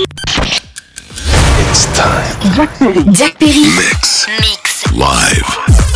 [0.00, 2.54] It's time.
[2.54, 3.04] Jack Perry.
[3.12, 3.60] Jack Perry.
[3.60, 4.28] Mix.
[4.28, 4.92] Mix.
[4.92, 5.87] Live.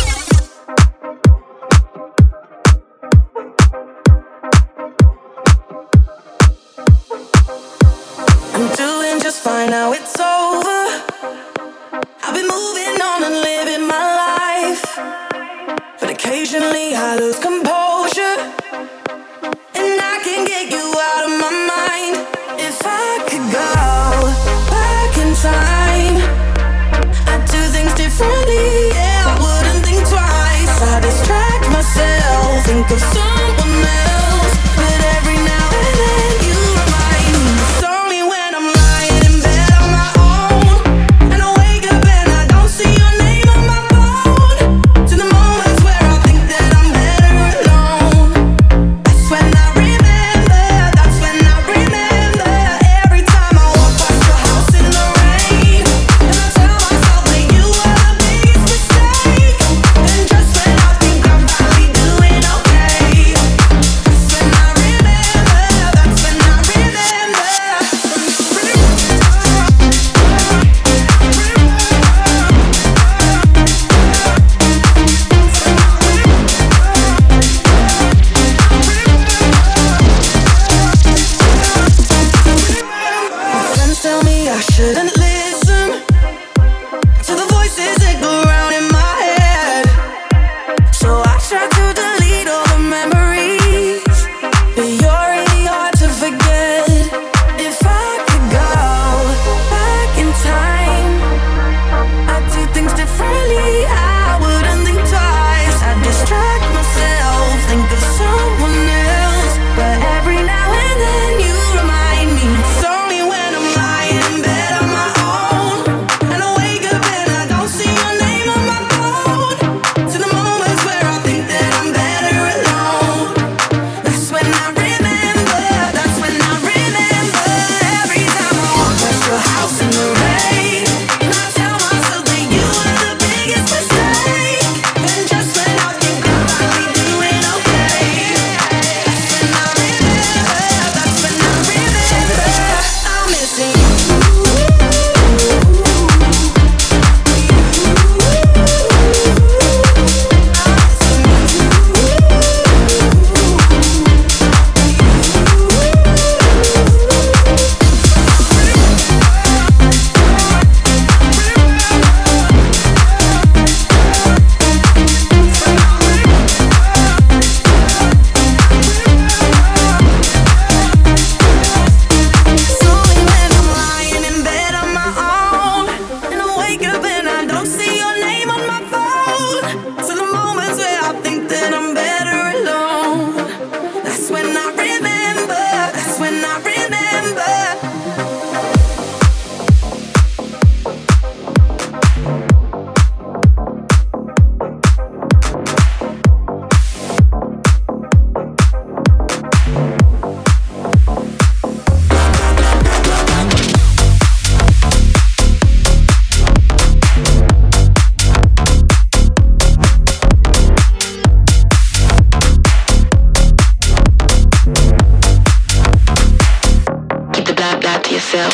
[217.83, 218.53] blah to yourself.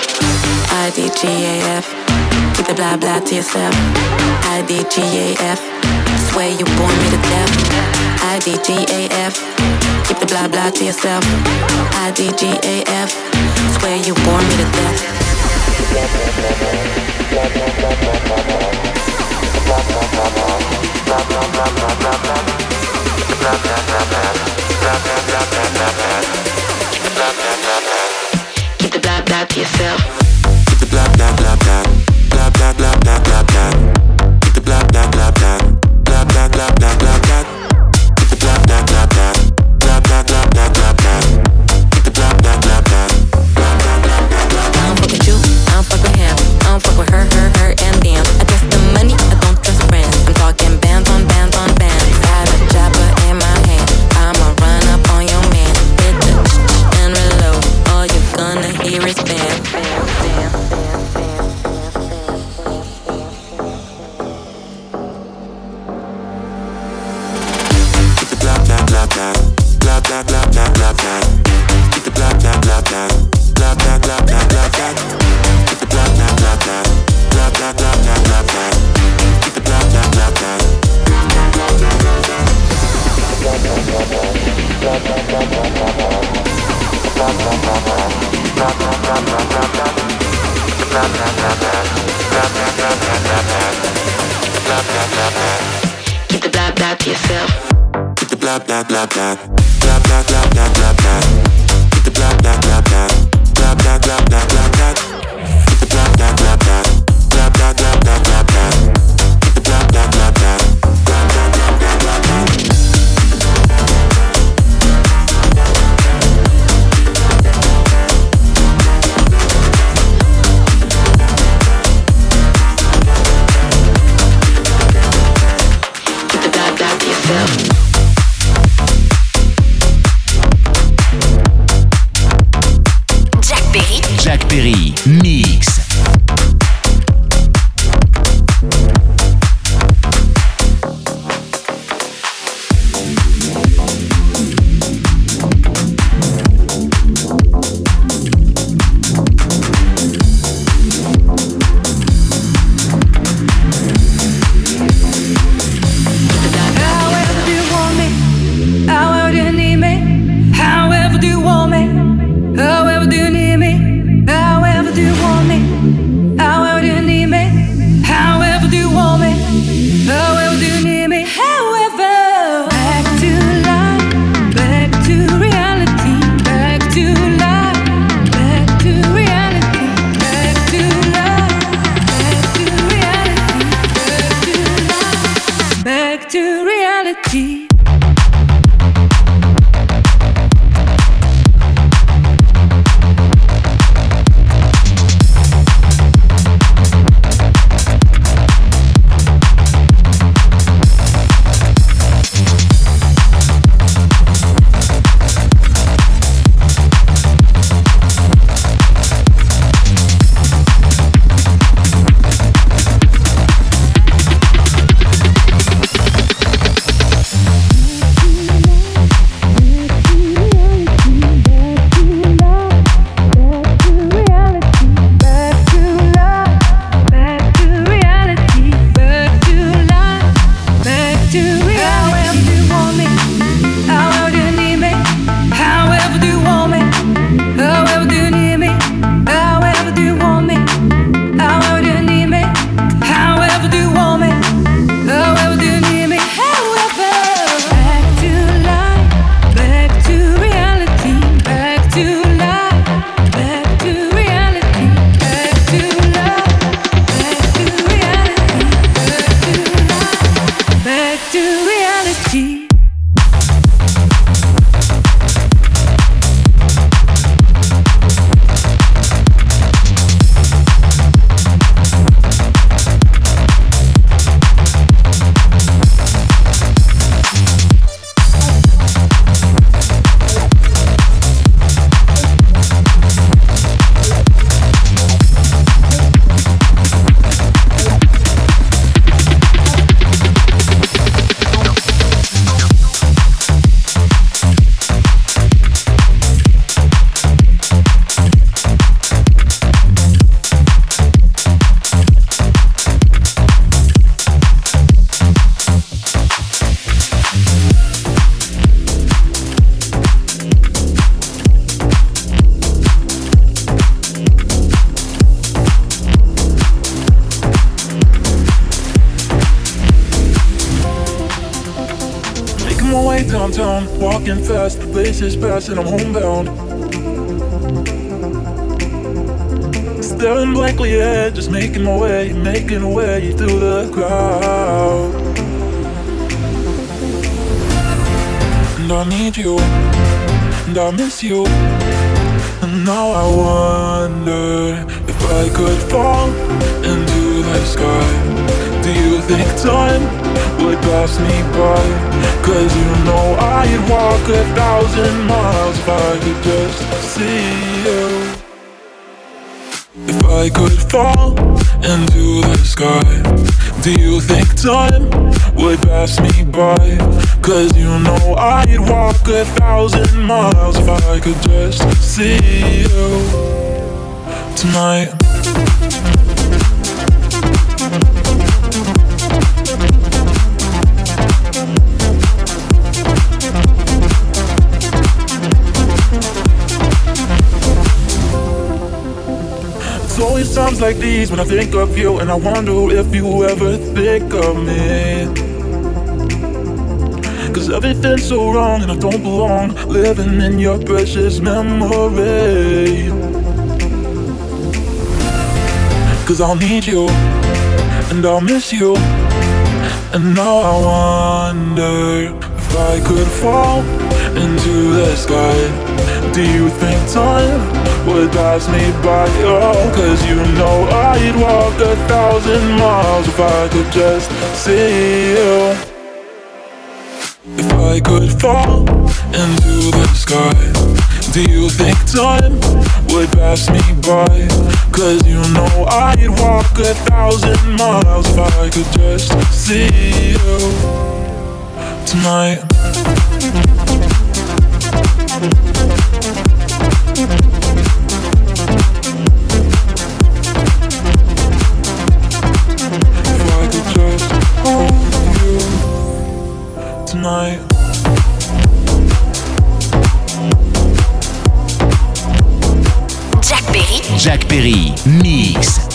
[0.73, 1.85] I D G A F.
[2.57, 3.75] Keep the blah blah to yourself.
[4.49, 5.61] I D G A F.
[6.27, 7.53] Swear you bore me to death.
[8.25, 9.37] I D G A F.
[10.07, 11.23] Keep the blah blah to yourself.
[12.03, 12.75] I D G A
[13.05, 13.13] F.
[13.77, 14.99] Swear you bore me to death
[29.57, 29.99] yourself.
[30.91, 31.83] Blah blah blah blah
[32.29, 33.98] blah blah blah blah blah.
[325.21, 326.47] Is passing, I'm homebound.
[330.03, 335.13] Staring blankly ahead, just making my way, making my way through the crowd.
[338.79, 339.57] And I need you,
[340.67, 341.45] and I miss you.
[342.61, 346.29] And now I wonder if I could fall
[346.83, 348.81] into the sky.
[348.83, 350.29] Do you think time?
[350.63, 352.08] would pass me by
[352.43, 356.79] Cause you know I'd walk a thousand miles if I could just
[357.13, 357.45] see
[357.85, 358.03] you
[360.07, 361.37] If I could fall
[361.83, 363.09] into the sky
[363.83, 365.09] Do you think time
[365.55, 366.97] would pass me by?
[367.41, 372.37] Cause you know I'd walk a thousand miles if I could just see
[372.81, 373.59] you
[374.55, 376.28] tonight
[390.39, 393.75] Always times like these when I think of you, and I wonder if you ever
[393.75, 395.27] think of me.
[397.53, 403.09] Cause everything's so wrong, and I don't belong living in your precious memory.
[406.25, 407.09] Cause I'll need you,
[408.09, 408.95] and I'll miss you.
[410.13, 413.81] And now I wonder if I could fall
[414.37, 416.31] into the sky.
[416.31, 419.27] Do you think time would pass me by?
[419.95, 425.77] Cause you know I'd walk a thousand miles if I could just see you.
[427.61, 428.87] If I could fall
[429.43, 430.57] into the sky,
[431.33, 432.55] do you think time
[433.11, 434.47] would pass me by?
[434.91, 439.87] Cause you know I'd walk a thousand miles if I could just see
[440.31, 440.57] you
[442.05, 442.68] tonight.
[464.49, 464.49] Perry.
[464.49, 465.88] Jack Perry, Mix.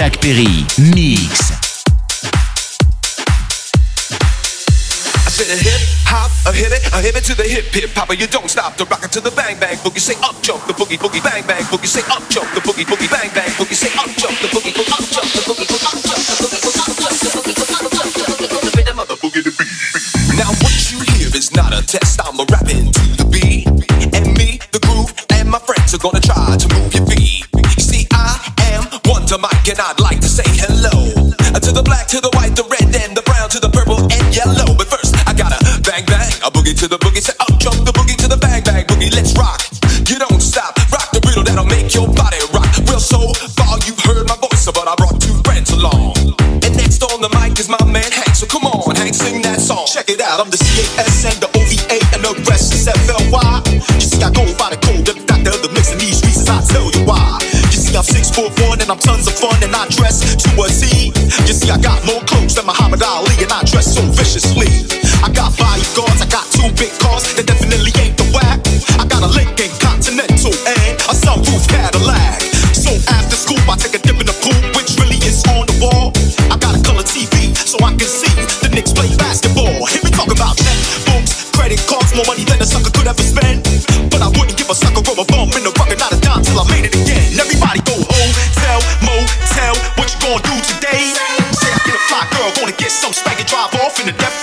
[0.00, 0.64] Perry, Jack Perry,
[0.96, 1.52] mix.
[5.12, 5.76] I said a hip
[6.08, 8.14] hop, a hit it, a hip it to the hip hip hopper.
[8.14, 10.00] You don't stop the rocket to the bang bang boogie.
[10.00, 11.84] Say up jump the boogie boogie bang bang boogie.
[11.86, 13.76] Say up jump the boogie boogie bang bang boogie.
[13.76, 16.64] Say up jump the boogie boogie up jump the boogie boogie up jump the boogie
[16.64, 19.16] boogie up jump the boogie boogie up jump the boogie boogie the rhythm of the
[19.20, 19.68] boogie the beat.
[20.40, 22.24] Now what you hear is not a test.
[22.24, 23.68] I'm a rapping to the beat,
[24.16, 26.68] and me, the groove, and my friends are gonna try to
[29.30, 30.90] Wonder Mike, and I'd like to say hello
[31.54, 34.02] uh, to the black, to the white, the red, and the brown, to the purple
[34.10, 34.74] and yellow.
[34.74, 35.54] But first, I gotta
[35.86, 37.22] bang bang a boogie to the boogie.
[37.22, 39.14] Say up jump the boogie to the bang bang boogie.
[39.14, 39.62] Let's rock.
[40.10, 40.74] You don't stop.
[40.90, 42.74] Rock the riddle that'll make your body rock.
[42.90, 46.18] Well, so far you've heard my voice, but I brought two friends along.
[46.66, 48.34] And next on the mic is my man Hank.
[48.34, 49.86] So come on, Hank, sing that song.
[49.86, 50.42] Check it out.
[50.42, 51.49] I'm the CAS and the
[58.34, 61.12] foot one and I'm tons of fun and I dress to a Z.
[61.46, 62.79] You see, I got more clothes than Muhammad
[93.68, 94.39] drive off in the Def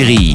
[0.00, 0.29] série.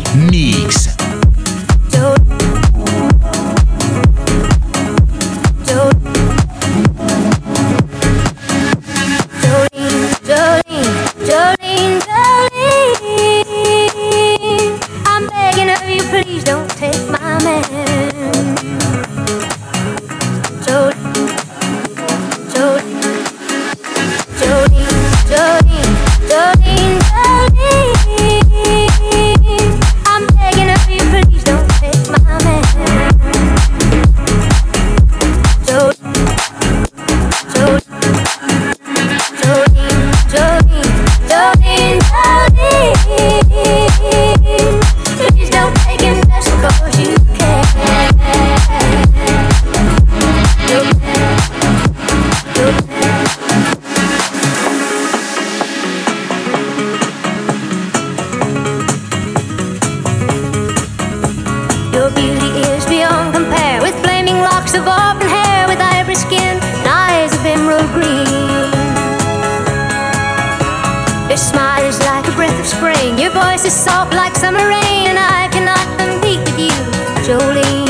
[73.55, 76.77] voice is soft like summer rain, and I cannot compete with you,
[77.23, 77.87] Jolene.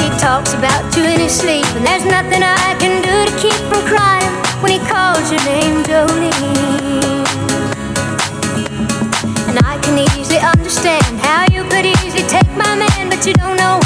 [0.00, 3.58] He talks about you in his sleep, and there's nothing I can do to keep
[3.70, 4.30] from crying
[4.62, 7.26] when he calls your name, Jolene.
[9.48, 13.56] And I can easily understand how you could easily take my man, but you don't
[13.56, 13.85] know.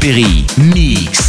[0.00, 0.46] Perry.
[0.56, 1.27] Mix.